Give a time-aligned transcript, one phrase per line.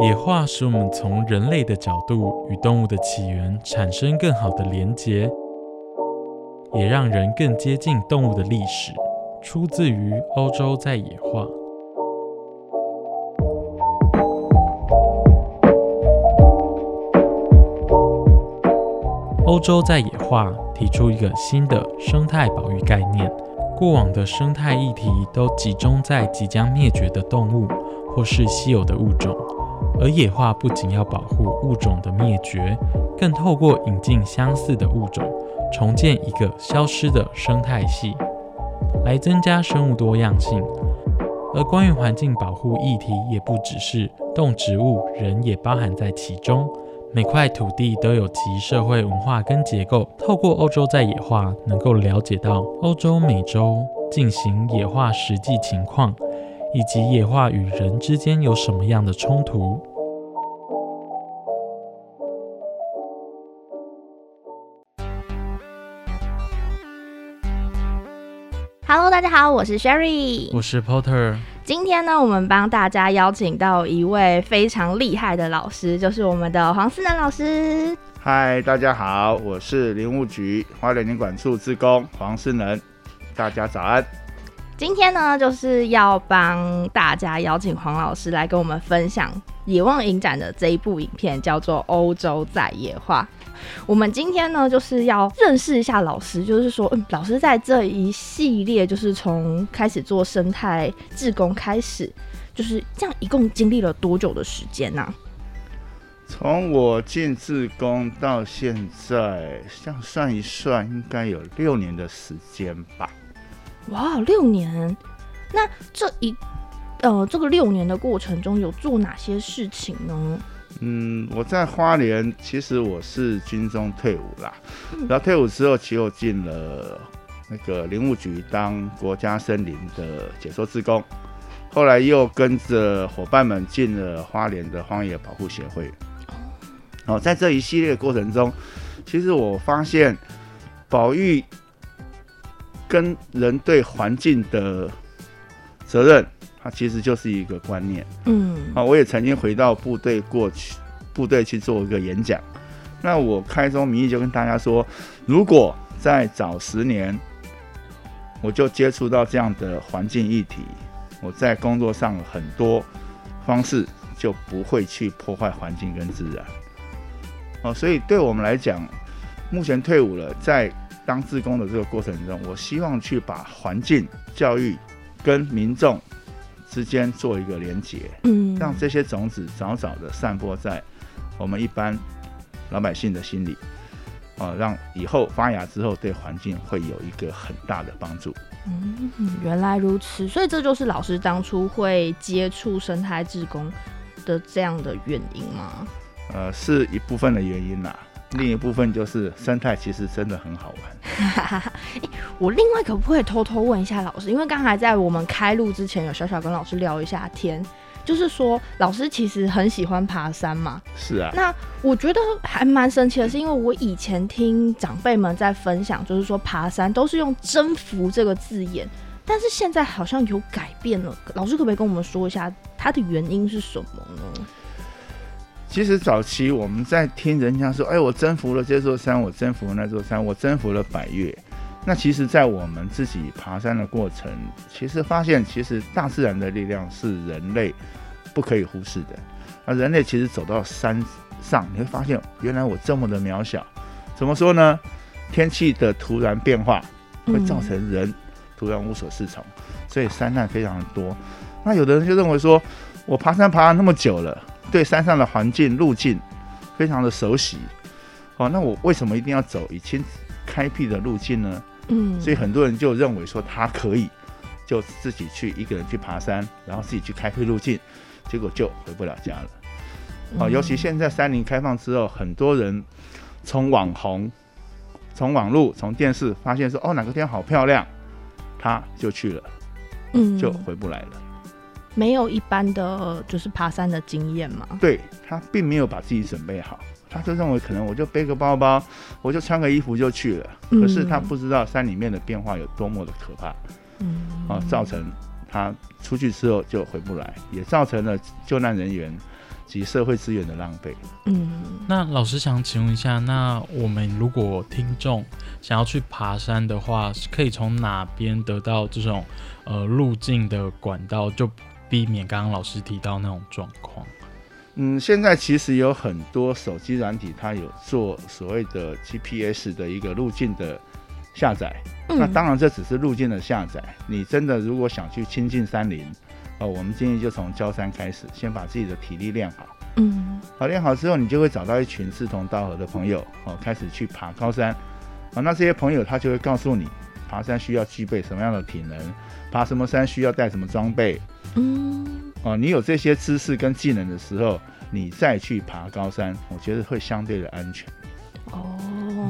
[0.00, 5.30] 野化使我们从人类的角度与动物的起源产生更好的连结，
[6.74, 8.92] 也让人更接近动物的历史。
[9.40, 11.46] 出自于欧洲在野化。
[19.44, 23.30] 欧洲在野化提出一个新的生态保育概念。
[23.76, 27.68] 过往的生态议题都集中在即将灭绝的动物
[28.08, 29.36] 或是稀有的物种，
[30.00, 32.78] 而野化不仅要保护物种的灭绝，
[33.18, 35.22] 更透过引进相似的物种，
[35.70, 38.16] 重建一个消失的生态系，
[39.04, 40.64] 来增加生物多样性。
[41.54, 46.66] 而关于环境保护议题，也不只是动植物，人也包含在其中。
[47.14, 50.08] 每块土地都有其社会文化跟结构。
[50.16, 56.14] 透过欧洲在野化，能够了解到欧洲、美洲进行野化实际情况，
[56.72, 59.78] 以及野化与人之间有什么样的冲突。
[68.86, 71.36] Hello，大家好，我是 Sherry，我是 Porter。
[71.64, 77.96] 今天呢，我们帮大家邀请到一位非常厉害的老师，就是我们的黄思南老师。
[78.20, 82.80] 嗨，大家好，我是林务局花莲林管处职工黄思能，
[83.36, 84.04] 大家早安。
[84.76, 89.30] 今天呢，就是要帮大家邀请黄老师来跟我们分享
[89.64, 93.28] 野望影展的这一部影片，叫做《欧洲在野化》。
[93.86, 102.12] 我们今天呢，就是要认识一下老师，就是说，嗯，老师在这一系列，就是从开始做生态志工开始，
[102.54, 105.12] 就是这样，一共经历了多久的时间呢？
[106.26, 113.10] 从我进志工到现在，像算一算，应该有六年的时间吧。
[113.88, 114.96] 哇，六年！
[115.52, 116.34] 那这一
[117.02, 120.40] 呃，这个六年的过程中，有做哪些事情呢？
[120.84, 124.52] 嗯，我在花莲，其实我是军中退伍啦。
[125.08, 127.00] 然后退伍之后，其实进了
[127.48, 131.00] 那个林务局当国家森林的解说职工，
[131.70, 135.88] 后来又跟着伙伴们进了花莲的荒野保护协会。
[137.06, 138.52] 哦，在这一系列过程中，
[139.06, 140.18] 其实我发现
[140.88, 141.44] 保育
[142.88, 144.90] 跟人对环境的
[145.86, 146.26] 责任。
[146.62, 150.74] 它其实就是一个观念，嗯，啊，我也曾经回到部队过去，
[151.12, 152.40] 部队去做一个演讲。
[153.00, 154.86] 那我开宗明义就跟大家说，
[155.26, 157.18] 如果在早十年，
[158.40, 160.62] 我就接触到这样的环境议题，
[161.20, 162.80] 我在工作上很多
[163.44, 163.84] 方式
[164.16, 166.44] 就不会去破坏环境跟自然。
[167.64, 168.86] 哦，所以对我们来讲，
[169.50, 170.72] 目前退伍了，在
[171.04, 174.76] 当志工的这个过程中，我希望去把环境教育
[175.24, 176.00] 跟民众。
[176.72, 180.82] 之间做一个连接，嗯，让这些种子早早的散播在
[181.36, 181.96] 我们一般
[182.70, 183.54] 老百姓的心里，
[184.38, 188.34] 啊，让以后发芽之后对环境会有一个很大的帮助。
[188.64, 189.10] 嗯，
[189.44, 193.70] 原来如此，所以这就是老师当初会接触生态志工
[194.24, 195.86] 的这样的原因吗？
[196.32, 197.94] 呃，是一部分的原因啦。
[198.34, 201.62] 另一部分就是生态，其实真的很好玩。
[202.38, 204.30] 我另外可不可以偷偷问一下老师？
[204.30, 207.64] 因为刚才在我们开录之前，有小小跟老师聊一下天，
[208.04, 210.80] 就是说老师其实很喜欢爬山嘛。
[210.96, 211.30] 是啊。
[211.34, 218.88] 那我觉得还蛮神奇的，是因为我以前听长辈们在分享，就是说爬山都是用征服这个字眼，
[219.26, 221.14] 但是现在好像有改变了。
[221.34, 223.86] 老师可不可以跟我们说一下它的原因是什么
[224.16, 224.46] 呢？
[225.72, 231.34] 其实早期我们在听人家说，哎，我征服了这座山，我征服了那座山，我征服了百越。
[231.86, 234.30] 那其实，在我们自己爬山的过程，
[234.68, 237.74] 其实发现，其实大自然的力量是人类
[238.34, 239.18] 不可以忽视的。
[239.64, 241.02] 那人类其实走到山
[241.40, 243.66] 上，你会发现，原来我这么的渺小。
[244.14, 244.78] 怎么说呢？
[245.32, 246.82] 天气的突然变化
[247.24, 248.12] 会造成人
[248.58, 249.42] 突然无所适从，
[249.88, 251.16] 所以山难非常的多。
[251.64, 252.60] 那有的人就认为说，
[253.06, 254.36] 我爬山爬了那么久了。
[254.70, 256.18] 对山上的环境路径
[256.76, 257.58] 非常的熟悉，
[258.36, 260.02] 哦，那我为什么一定要走以亲
[260.46, 261.62] 开辟的路径呢？
[261.88, 264.08] 嗯，所以很多人就认为说他可以
[264.66, 267.78] 就自己去一个人去爬山，然后自己去开辟路径，
[268.28, 269.48] 结果就回不了家了。
[270.38, 272.82] 哦，尤其现在山林开放之后，很多人
[273.44, 274.30] 从网红、
[275.14, 277.86] 从网络、从电视发现说哦哪个地方好漂亮，
[278.58, 279.42] 他就去了，
[280.14, 281.22] 嗯就回不来了。
[281.94, 284.66] 没有一般的就是爬山的经验嘛。
[284.80, 286.78] 对他并没有把自己准备好，
[287.10, 288.82] 他就认为可能我就背个包包，
[289.20, 290.50] 我就穿个衣服就去了。
[290.70, 293.54] 可是他不知道山里面的变化有多么的可怕，
[293.98, 295.04] 嗯，啊，造成
[295.50, 299.14] 他出去之后就回不来，也造成了救难人员
[299.66, 300.96] 及社会资源的浪费。
[301.26, 305.22] 嗯，那老师想请问一下，那我们如果听众
[305.60, 309.22] 想要去爬山的话，是可以从哪边得到这种
[309.64, 311.50] 呃路径的管道，就
[311.92, 314.06] 避免刚刚老师提到那种状况？
[314.76, 320.80] 嗯，现在其实有很多手机软体，它有做所谓的 GPS 的一个路径的
[321.34, 321.70] 下载。
[322.08, 326.10] 嗯那当然这只是路径的下载，你真的如果想去亲近山林，
[326.60, 329.66] 哦，我们建议就从焦山开始，先把自己的体力练好。
[329.96, 334.70] 嗯好练好之后，你就会找到一群志同道合的朋友，哦，开始去爬高山。
[335.34, 336.88] 啊，那这些朋友他就会告诉你，
[337.28, 338.98] 爬山需要具备什么样的体能，
[339.50, 341.20] 爬什么山需要带什么装备。
[341.56, 344.60] 嗯哦，你有这些知识跟技能的时候，
[344.90, 347.86] 你再去爬高山，我觉得会相对的安全。
[348.50, 348.76] 哦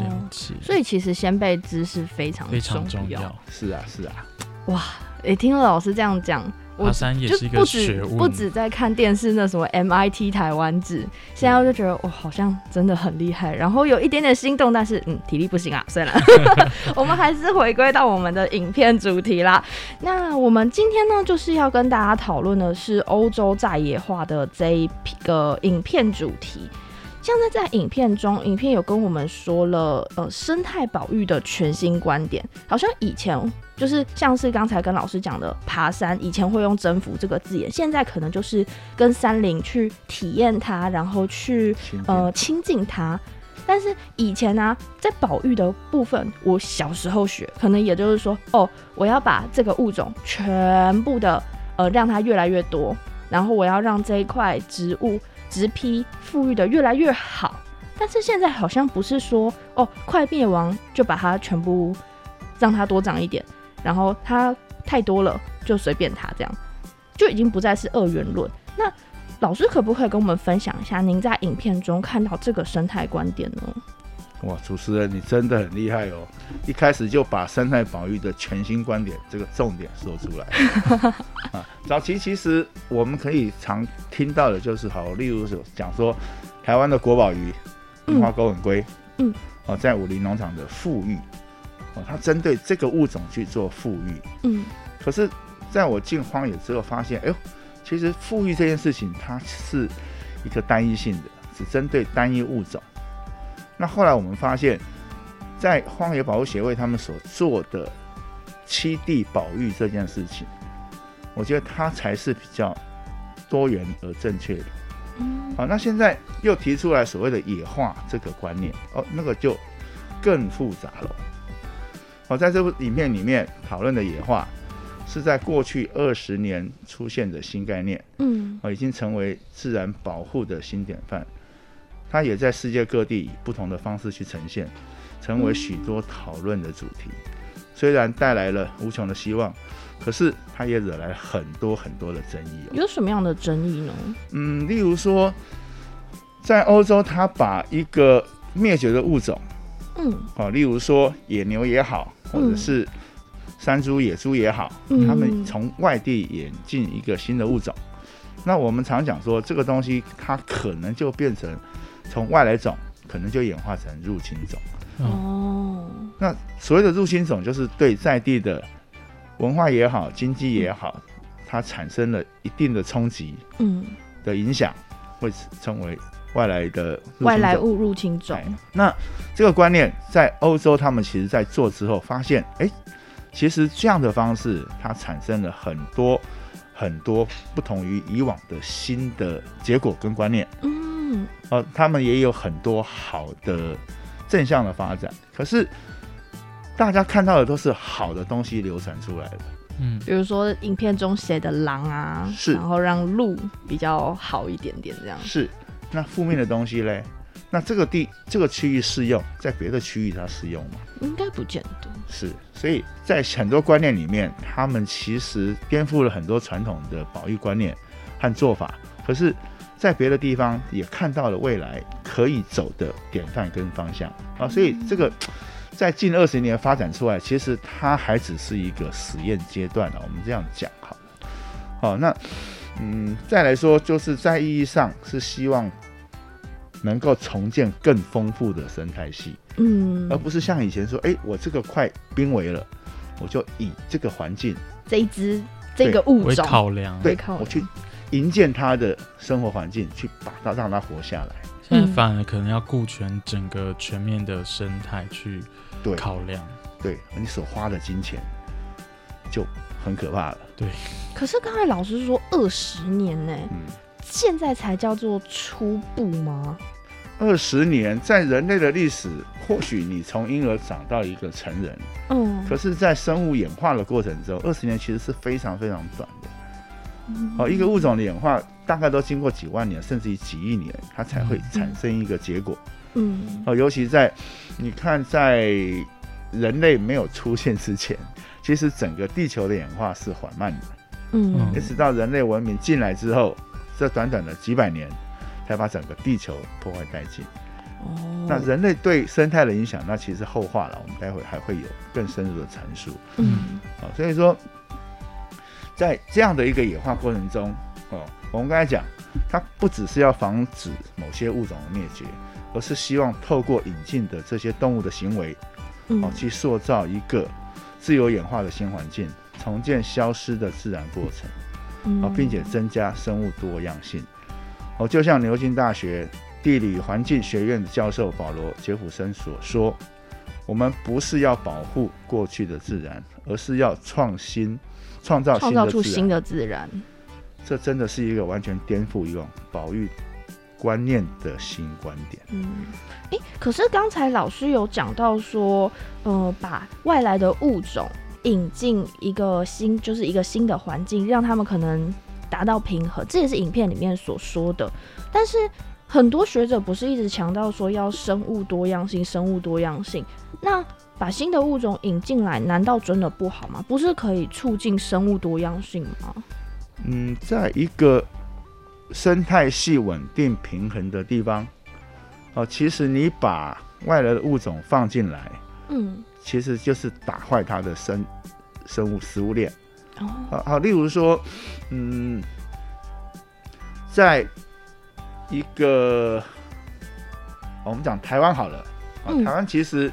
[0.01, 3.21] 了，解，所以其实先辈知识非常非常重要。
[3.51, 4.13] 是啊，是啊，
[4.67, 4.83] 哇，
[5.25, 16.13] 诶，听了老师这样讲，我爬山也就是一个不止学问，不止在看电视那什么 MIT 台湾制，现在我就觉得哇，好像真的很厉害，然后有一点点心动，但是嗯，体力不行啊，算了，
[16.97, 19.63] 我们还是回归到我们的影片主题啦。
[20.01, 24.91] 那我们今天呢，就是要跟大家讨论的是欧洲在野化的这一
[25.25, 26.69] 个影片主题。
[27.23, 32.45] 像是在影片中，影片有跟我们说了，呃，生态保育的全新观点。
[32.67, 33.41] 好像以前
[33.77, 38.67] 就是像是刚才跟老师讲的爬山，以前会用征服这个字眼，现在可能就是
[38.97, 41.75] 跟山林去体验它，然后去
[42.09, 43.19] 呃亲近它。
[43.65, 51.41] 但是以前呢、在保育的部分，我小时候学，可能也就是说，哦，我要把这个物种全部的
[51.77, 52.97] 呃让它越来越多，
[53.31, 55.21] 然后我要让这一块植物
[55.53, 57.61] 直批富裕的越来越好。
[57.99, 61.95] 但是现在好像不是说哦，快灭亡就把它全部
[62.59, 63.45] 让它多长一点，
[63.85, 64.57] 然后它
[64.87, 66.53] 太多了就随便它这样，
[67.15, 68.51] 就已经不再是二元论。
[68.77, 68.91] 那
[69.41, 73.63] 老师可不可以跟我们分享一下您在影片中看到这个生态观点呢？
[74.43, 76.27] 哇，主持人你真的很厉害哦！
[76.67, 80.47] 一开始就把生态保育的全新观点这个重点说出来
[81.53, 81.65] 啊。
[81.87, 86.13] 早期其实我们可以常听到的就是好，例如说讲说
[86.65, 87.53] 台湾的国宝鱼
[88.07, 88.85] 樱花钩吻龟，
[89.19, 89.33] 嗯，
[89.67, 91.17] 哦，在武林农场的富裕，
[91.95, 94.21] 哦，它针对这个物种去做富裕。
[94.43, 94.65] 嗯
[95.01, 95.29] 可是
[95.71, 97.35] 在我进荒野之后发现，哎呦，
[97.85, 99.89] 其实富裕这件事情它是
[100.45, 102.83] 一个单一性的，只针对单一物种。
[103.83, 104.79] 那后来我们发现，
[105.59, 107.91] 在荒野保护协会他们所做的
[108.65, 110.47] 七地保育这件事情，
[111.35, 112.73] 我觉得它才是比较
[113.51, 114.65] 多元而正确的。
[115.19, 119.57] 嗯好，那现在又提出来所谓的野化这个观念，哦，那个就
[120.23, 121.17] 更复杂了。
[122.29, 124.47] 好，在这部影片里面讨论的野化，
[125.09, 131.27] 是在过去二十年出现的新概念，嗯哦，已经成为自然保护的新典范。
[132.13, 134.69] 它也在世界各地以不同的方式去呈现，
[135.23, 137.11] 成为许多讨论的主题。
[137.75, 139.53] 虽然带来了无穷的希望，
[140.05, 142.75] 可是它也惹来很多很多的争议哦。
[142.75, 143.93] 有什么样的争议呢？
[144.33, 145.33] 嗯，例如说，
[146.43, 149.41] 在欧洲，它把一个灭绝的物种，
[149.97, 152.87] 嗯哦，例如说野牛也好，或者嗯是
[153.59, 157.75] 山猪、野猪也好，嗯他们从外地引进一个新的物种。
[158.45, 161.57] 那我们常讲说，这个东西它可能就变成
[162.11, 162.77] 从外来种，
[163.09, 164.61] 可能就演化成入侵种。
[164.99, 168.63] 哦，那所谓的入侵种，就是对在地的
[169.39, 171.01] 文化也好、经济也好，
[171.47, 173.85] 它产生了一定的冲击嗯，
[174.23, 174.73] 的影响，
[175.19, 175.33] 会
[175.63, 175.99] 称为
[176.35, 177.27] 外来的入侵种。
[177.27, 178.37] 外来物入侵种。
[178.37, 178.95] 哎，那
[179.35, 182.71] 这个观念在欧洲，他们其实在做之后发现，哎，
[183.33, 186.21] 其实这样的方式，它产生了很多
[186.75, 190.47] 很多不同于以往的新的结果跟观念。
[190.61, 190.92] 嗯
[191.51, 193.77] 呃，他们也有很多好的
[194.29, 195.69] 正向的发展，可是
[196.77, 199.39] 大家看到的都是好的东西流传出来的。
[199.81, 205.19] 嗯，比如说影片中写的狼啊，是然后让鹿比较好一点点这样。
[205.25, 205.49] 是，
[205.91, 207.03] 那负面的东西嘞，
[207.49, 210.73] 那这个地这个区域适用，在别的区域它适用吗？
[211.01, 211.89] 应该不见得。
[212.09, 217.75] 是，所以在很多观念里面，他们其实颠覆了很多传统的保育观念
[218.21, 218.75] 和做法。
[219.07, 219.35] 可是，
[219.83, 224.09] 在别的地方也看到了未来可以走的典范跟方向
[224.39, 225.11] 啊，所以这个
[225.73, 229.97] 在近二十年发展出来，其实它还只是一个实验阶段啊。
[230.05, 230.97] 我们这样讲好。
[231.81, 232.17] 好，那
[232.81, 235.69] 嗯，再来说，就是在意义上是希望。
[236.85, 242.67] 能够重建更丰富的生态系，嗯，而不是像以前说，哎，我这个快濒危了，
[243.21, 244.57] 我就以这个环境
[244.89, 245.41] 这一只
[245.77, 247.65] 这个物种考量，对，我去
[248.13, 251.35] 营建他的生活环境，去把它让他活下来。
[251.63, 255.43] 现在反而可能要顾全整个全面的生态去
[255.97, 256.43] 考量，
[256.83, 258.21] 对你所花的金钱
[259.31, 259.45] 就
[259.85, 260.39] 很可怕了。
[260.57, 260.69] 对，
[261.15, 263.61] 可是刚才老师说二十年呢，嗯，
[264.03, 266.57] 现在才叫做初步吗？
[267.19, 269.09] 二十年，在人类的历史，
[269.47, 271.79] 或许你从婴儿长到一个成人，
[272.09, 276.29] 嗯，可是，在生物演化的过程中，二十年其实是非常非常短的。
[277.39, 282.57] 哦，一个物种的演化大概都经过几万年，甚至于几亿年，它才会产生一个结果。
[282.95, 284.13] 嗯，哦，尤其在
[284.57, 285.51] 你看，在
[286.31, 287.97] 人类没有出现之前，
[288.43, 290.67] 其实整个地球的演化是缓慢的。
[291.13, 293.37] 嗯，一直到人类文明进来之后，
[293.79, 294.89] 这短短的几百年。
[295.45, 297.25] 才把整个地球破坏殆尽。
[297.81, 300.79] 哦，那人类对生态的影响，那其实后话了。
[300.81, 302.97] 我们待会还会有更深入的阐述。
[303.17, 304.35] 嗯，啊，所以说，
[305.83, 307.53] 在这样的一个演化过程中，
[307.91, 308.85] 哦，我们刚才讲，
[309.29, 312.05] 它不只是要防止某些物种的灭绝，
[312.55, 315.37] 而是希望透过引进的这些动物的行为，
[315.89, 317.27] 哦，去塑造一个
[317.81, 319.11] 自由演化的新环境，
[319.43, 324.01] 重建消失的自然过程，哦，并且增加生物多样性。
[324.79, 326.09] 哦，就像牛津大学
[326.45, 329.77] 地理环境学院的教授保罗杰普森所说，
[330.47, 334.57] 我们不是要保护过去的自然，而是要创新，
[335.03, 336.69] 创造创造出新的自然。
[337.45, 339.89] 这真的是一个完全颠覆一种保育
[340.59, 342.23] 观念的新观点。
[342.31, 342.47] 嗯，
[343.11, 345.71] 诶，可是刚才老师有讲到说，
[346.05, 347.89] 呃，把外来的物种
[348.23, 351.93] 引进一个新，就是一个新的环境，让他们可能。
[352.33, 354.67] 达到平衡，这也是影片里面所说的。
[355.13, 355.37] 但是
[355.87, 360.03] 很多学者不是一直强调说要生物多样性，生物多样性。
[360.41, 360.65] 那
[361.03, 363.61] 把新的物种引进来，难道真的不好吗？
[363.67, 366.15] 不是可以促进生物多样性吗？
[366.85, 368.05] 嗯，在一个
[368.93, 371.45] 生态系稳定平衡的地方，
[372.35, 375.33] 哦，其实你把外来的物种放进来，
[375.71, 378.05] 嗯，其实就是打坏它的生
[378.65, 379.53] 生物食物链。
[379.99, 381.21] 哦好，例如说，
[381.71, 382.23] 嗯，
[383.91, 384.25] 在
[385.31, 386.23] 一个
[387.65, 388.65] 我们讲台湾好了，
[389.05, 389.91] 啊，台湾其实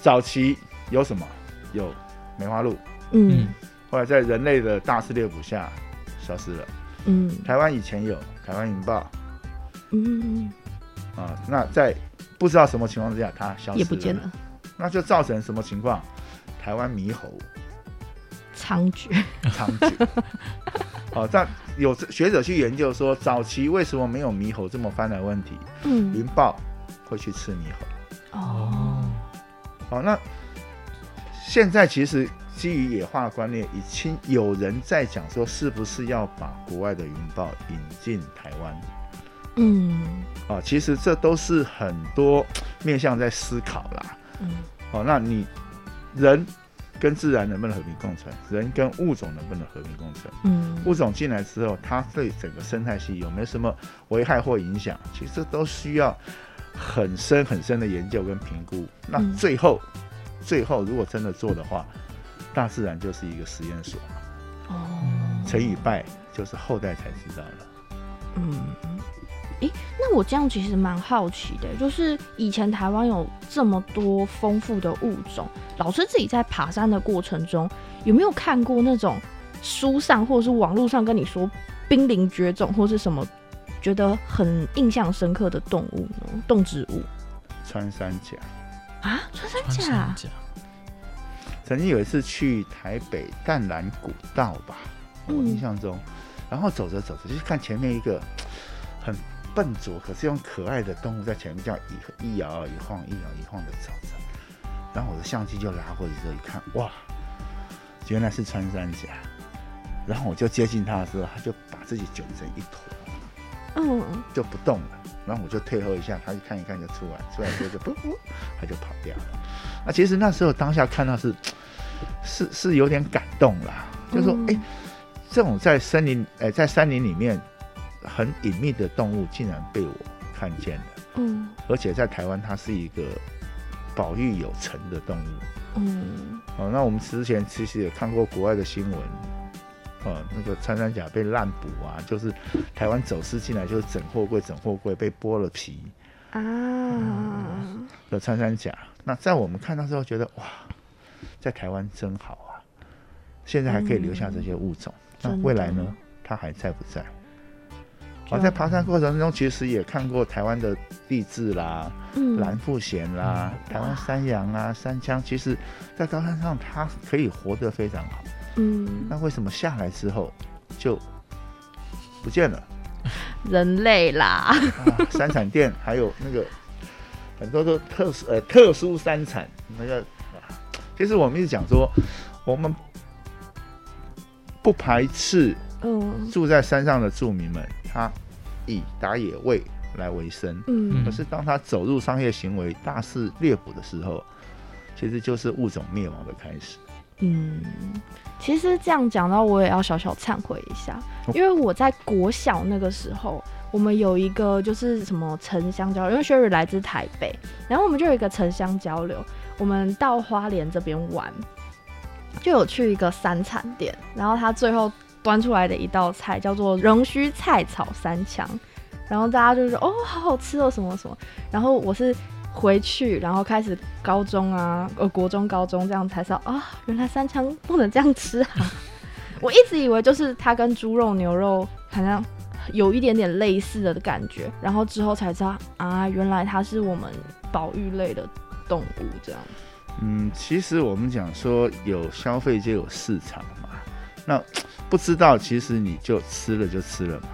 [0.00, 0.56] 早期
[0.90, 1.26] 有什么？
[1.74, 1.92] 有
[2.38, 2.74] 梅花鹿，
[3.12, 3.46] 嗯，
[3.90, 5.70] 后来在人类的大肆猎捕下
[6.18, 6.64] 消失了，
[7.04, 9.10] 嗯，台湾以前有台湾云豹，
[9.90, 10.50] 嗯，
[11.14, 11.94] 啊，那在
[12.38, 14.32] 不知道什么情况之下它消失也不见了，
[14.78, 16.00] 那就造成什么情况？
[16.62, 17.28] 台湾猕猴。
[18.56, 20.08] 猖獗，猖獗。
[21.14, 25.52] 哦，但有学者去研究说，早期为什么没有猕猴这么翻的问题？
[25.84, 26.56] 嗯，云豹
[27.04, 28.38] 会去吃猕猴。
[28.38, 28.77] 哦，
[29.88, 30.18] 好，那
[31.46, 38.80] 现在其实基于野化观念，已经有人在讲说，是不是要把国外的云豹引进台湾？
[39.56, 42.44] 嗯，啊，其实这都是很多
[42.84, 44.16] 面向在思考啦。
[44.40, 44.50] 嗯，
[44.92, 45.46] 好，那你
[46.14, 46.46] 人。
[47.00, 48.34] 跟自然能不能和平共存？
[48.50, 50.34] 人跟物种能不能和平共存？
[50.42, 53.72] 嗯，物种进来之后，它对整个生态系有没有什么
[54.08, 54.98] 危害或影响？
[55.14, 56.18] 其实都需要
[56.78, 58.86] 很深很深的研究跟评估。
[59.08, 59.80] 那最后，
[60.40, 61.84] 最后如果真的做的话，
[62.54, 64.00] 大自然就是一个实验所。
[64.68, 64.76] 哦，
[65.46, 67.66] 成与败就是后代才知道了。
[68.36, 68.60] 嗯。
[69.60, 69.68] 诶，
[69.98, 77.68] 那我这样其实蛮好奇的，就是以前台湾有这么多丰富的物种，老师自己在爬山的过程中，
[78.04, 79.16] 有没有看过那种
[79.60, 81.50] 书上或者是网络上跟你说
[81.88, 83.26] 濒临绝种或是什么，
[83.80, 86.42] 觉得很印象深刻的动物呢？
[86.46, 87.02] 动植物？
[87.66, 88.36] 穿山甲
[89.02, 90.28] 啊，穿山甲。
[91.64, 94.76] 曾经有一次去台北淡蓝古道吧，
[95.26, 95.98] 我印象中，
[96.50, 98.20] 然后走着走着，就看前面一个
[99.04, 99.14] 很。
[99.54, 101.80] 笨拙，可是用可爱的动物在前面这样
[102.20, 104.10] 一一摇一晃，一摇一晃的走着，
[104.94, 106.88] 然后我的相机就拉过去之后一看，哇，
[108.06, 109.08] 原来是穿山甲。
[110.06, 112.78] 然后我就接近它的时候，它就把自己卷成一坨，
[113.78, 114.02] 嗯，
[114.34, 114.98] 就不动了。
[115.26, 118.16] 然后我就退后一下，他一看一看就出来，出来之后就噗噗，
[118.60, 119.22] 他就跑掉了。
[119.86, 121.34] 那其实那时候当下看到是
[122.24, 124.60] 是是有点感动啦，就说哎、嗯
[125.30, 127.38] 这种在森林哎、在山林里面
[128.02, 129.92] 很隐秘的动物，竟然被我
[130.34, 130.84] 看见了，
[131.16, 133.02] 嗯而且在台湾它是一个
[133.94, 135.28] 保育有成的动物。
[135.76, 138.98] 嗯哦，那我们之前其实也看过国外的新闻，
[140.04, 142.32] 哦，那个穿山甲被滥捕啊，就是
[142.74, 145.82] 台湾走私进来就是整货柜，整货柜被剥了皮
[146.30, 146.40] 啊，
[148.08, 148.72] 的穿山甲。
[149.04, 150.44] 那在我们看到之后，觉得哇，
[151.40, 152.62] 在台湾真好啊，
[153.44, 154.94] 现在还可以留下这些物种。
[155.20, 155.84] 那未来呢，
[156.22, 157.04] 它还在不在？
[158.30, 160.76] 我啊，在爬山过程中，其实也看过台湾的
[161.08, 165.56] 地质啦、嗯蓝腹鹇啦、台湾山羊啊、山羌，其实
[165.96, 168.22] 在高山上它可以活得非常好。
[168.58, 170.32] 嗯那为什么下来之后
[170.78, 170.98] 就
[172.22, 172.62] 不见了？
[173.48, 174.54] 人类啦，啊，
[175.10, 176.44] 山产店还有那个
[177.38, 179.48] 很多都特殊呃特殊三产
[179.78, 180.00] 那个，
[180.34, 180.50] 啊
[180.96, 181.88] 其实我们一直讲说，
[182.44, 182.74] 我们
[184.62, 188.10] 不排斥嗯住在山上的住民们，他
[188.66, 189.62] 以打野味
[189.96, 190.60] 来为生。
[190.66, 194.22] 嗯可是当他走入商业行为、大肆猎捕的时候，
[194.96, 196.76] 其实就是物种灭亡的开始。
[197.20, 197.60] 嗯，
[198.38, 201.32] 其实这样讲到，我也要小小忏悔一下，哦。
[201.34, 207.36] 因为我在国小那个时候，我们有一个就是什么城乡交流，因为 Sherry 来自台北，
[207.68, 209.22] 然后我们就有一个城乡交流，
[209.58, 211.32] 我们到花莲这边玩，
[212.40, 214.90] 就有去一个三产店，然后他最后
[215.22, 218.48] 端出来的一道菜叫做仍须菜炒三枪，
[219.08, 221.18] 然后大家就说哦，好好吃哦，什么什么，
[221.50, 222.14] 然后我是
[222.58, 228.48] 回去，然后开始高中啊，呃，国中、高中这样才知道啊，原来三枪不能这样吃啊！
[229.40, 232.24] 我一直以为就是它跟猪肉、牛肉好像
[232.72, 237.12] 有一点点类似的感觉，然后之后才知道啊，原来它是我们
[237.52, 238.28] 保育类的
[238.68, 239.40] 动物这样。
[240.02, 243.68] 嗯，其实我们讲说有消费就有市场嘛，
[244.26, 244.42] 那
[244.90, 247.28] 不知道其实你就吃了就吃了嘛。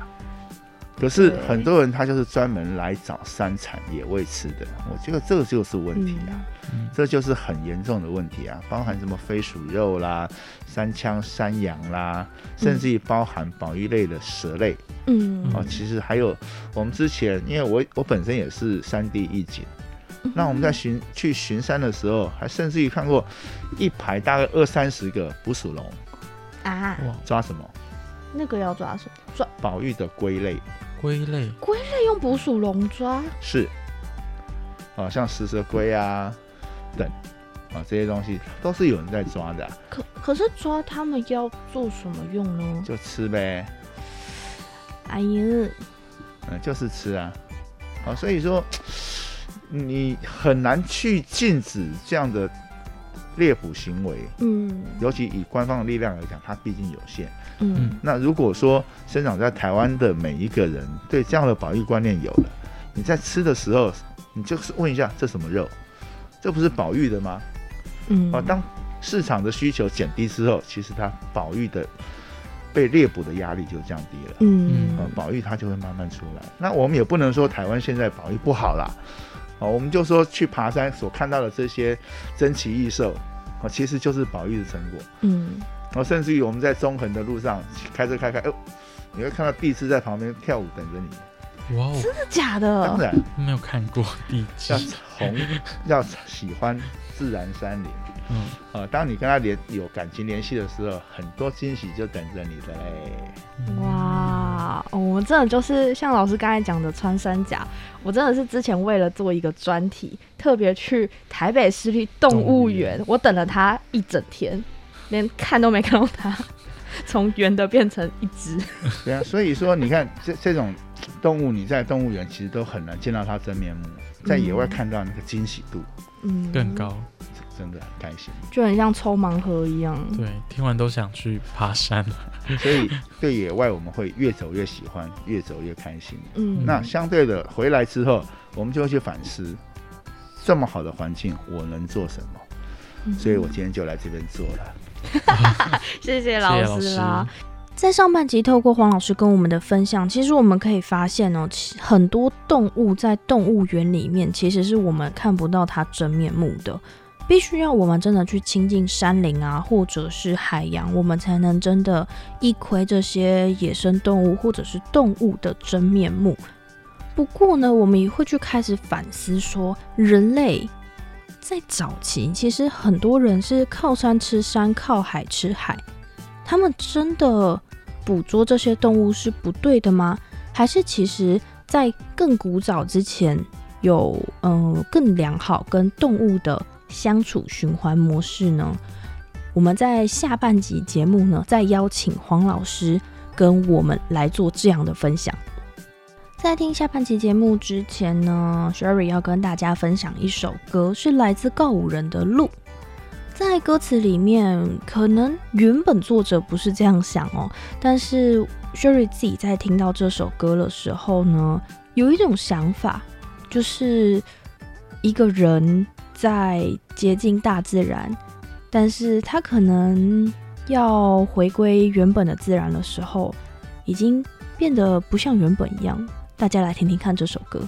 [0.96, 6.32] 可是很多人他就是专门来找山产野味吃的，我觉得这个就是问题啊，
[6.72, 6.88] 嗯。
[6.94, 10.28] 这就是很严重的问题啊，包含什么飞鼠肉啦、
[10.66, 12.26] 山羌、山羊啦，
[12.56, 14.76] 甚至于包含保育类的蛇类。
[15.08, 15.44] 嗯。
[15.52, 16.34] 哦，其实还有
[16.72, 19.64] 我们之前，因为我我本身也是山地一警，
[20.34, 23.22] 那我们在巡去巡山的时候，还甚至于看过
[23.76, 25.84] 一排大概二三十个捕鼠笼，
[26.62, 27.68] 啊，抓什么？
[28.34, 29.32] 那个要抓什么？
[29.36, 30.60] 抓宝玉的龟类。
[31.00, 33.22] 龟类，龟类用捕鼠笼抓？
[33.38, 33.68] 是，
[34.96, 36.34] 啊，像食蛇龟啊
[36.96, 37.06] 等
[37.74, 42.82] 啊这些东西都是有人在抓的啊、可可是抓它们要做什么用呢？
[42.86, 43.66] 就吃呗，
[45.08, 45.68] 哎呀，
[46.50, 47.30] 嗯，就是吃啊，
[48.06, 48.64] 啊，所以说
[49.68, 52.48] 你很难去禁止这样的
[53.36, 54.16] 猎捕行为。
[54.38, 57.28] 嗯尤其以官方的力量来讲，它毕竟有限。
[57.60, 62.50] 嗯那如果说生长在台湾的每一个人对这样的保育观念有了，
[62.94, 63.92] 你在吃的时候，
[64.32, 65.68] 你就是问一下这什么肉，
[66.40, 67.40] 这不是保育的吗？
[68.08, 68.62] 嗯啊，当
[69.00, 71.86] 市场的需求减低之后，其实它保育的
[72.72, 74.36] 被猎捕的压力就降低了。
[74.40, 76.42] 嗯啊，保育它就会慢慢出来。
[76.58, 78.90] 那我们也不能说台湾现在保育不好啦，
[79.58, 81.96] 哦，我们就说去爬山所看到的这些
[82.36, 83.14] 珍奇异兽，
[83.62, 85.00] 哦，其实就是保育的成果。
[85.20, 85.60] 嗯
[85.92, 87.62] 然后甚至于我们在中横的路上
[87.94, 88.52] 开车开开，哦，
[89.12, 91.76] 你会看到地质在旁边跳舞等着你。
[91.76, 92.84] 哇哦，真的假的？
[92.84, 94.78] 当然没有看过地质要，
[95.16, 95.38] 从
[95.86, 96.76] 要喜欢
[97.16, 97.88] 自然山林
[98.30, 103.80] 嗯，呃、当你跟他联有感情联系的时候，很多惊喜就等着你的嘞。
[103.80, 107.66] 哇、哦我们真的就是像老师刚才讲的穿山甲，
[108.02, 114.62] 我真的是之前为了做一个专题，特别去台北市立动物园，我等了它一整天，
[115.10, 116.36] 连看都没看到它，
[117.06, 118.58] 从圆的变成一只。
[119.04, 120.74] 对啊，所以说你看 这这种
[121.20, 123.86] 动物，你在动物园其实都很难见到它真面目，
[124.24, 125.82] 在野外看到那个惊喜度，
[126.22, 126.96] 嗯，更，高。
[127.58, 128.32] 真的很开心。
[128.50, 129.98] 就很像抽盲盒一样。
[130.16, 132.04] 对，听完都想去爬山。
[132.58, 132.90] 所以
[133.20, 136.18] 对野外我们会越走越喜欢，越走越开心。
[136.34, 139.56] 嗯，那相对的回来之后，我们就会去反思，
[140.44, 142.40] 这么好的环境我能做什么？
[143.06, 145.80] 嗯所以我今天就来这边做了。
[146.00, 147.28] 谢谢老老师师啦。
[147.74, 156.80] 在上半集透过黄老师跟我们的分享，其实我们可以发现哦，其很多动物在动物园里面，其实是我们看不到它真面目的。
[157.26, 162.06] 必须要我们真的去亲近山林啊，或者是海洋，我们才能真的
[162.40, 166.36] 一窥这些野生动物或者是动物的真面目。
[167.14, 170.68] 不过呢，我们也会去开始反思说，人类
[171.40, 175.78] 在早期其实很多人是靠山吃山，靠海吃海，
[176.44, 177.58] 他们真的
[178.04, 180.18] 捕捉这些动物是不对的吗？
[180.52, 183.38] 还是其实在更古早之前
[183.80, 188.76] 有嗯更良好跟动物的相处循环模式呢？
[189.52, 193.00] 我们在下半集节目呢，再邀请黄老师
[193.36, 195.34] 跟我们来做这样的分享。
[196.36, 202.46] 在听下半集节目之前呢，Sherry 要跟大家分享一首歌，是来自告五人的《路》。
[203.32, 211.60] 在歌词里面，可能原本作者不是这样想哦，但是 Sherry 自己在听到这首歌的时候呢，
[211.94, 213.02] 有一种想法，
[213.48, 214.22] 就是
[215.00, 218.16] 一个人在接近大自然，
[218.70, 220.32] 但是他可能
[220.68, 223.34] 要回归原本的自然的时候，
[223.84, 224.24] 已经
[224.56, 226.08] 变得不像原本一样。
[226.36, 227.60] 大家来听听看这首歌。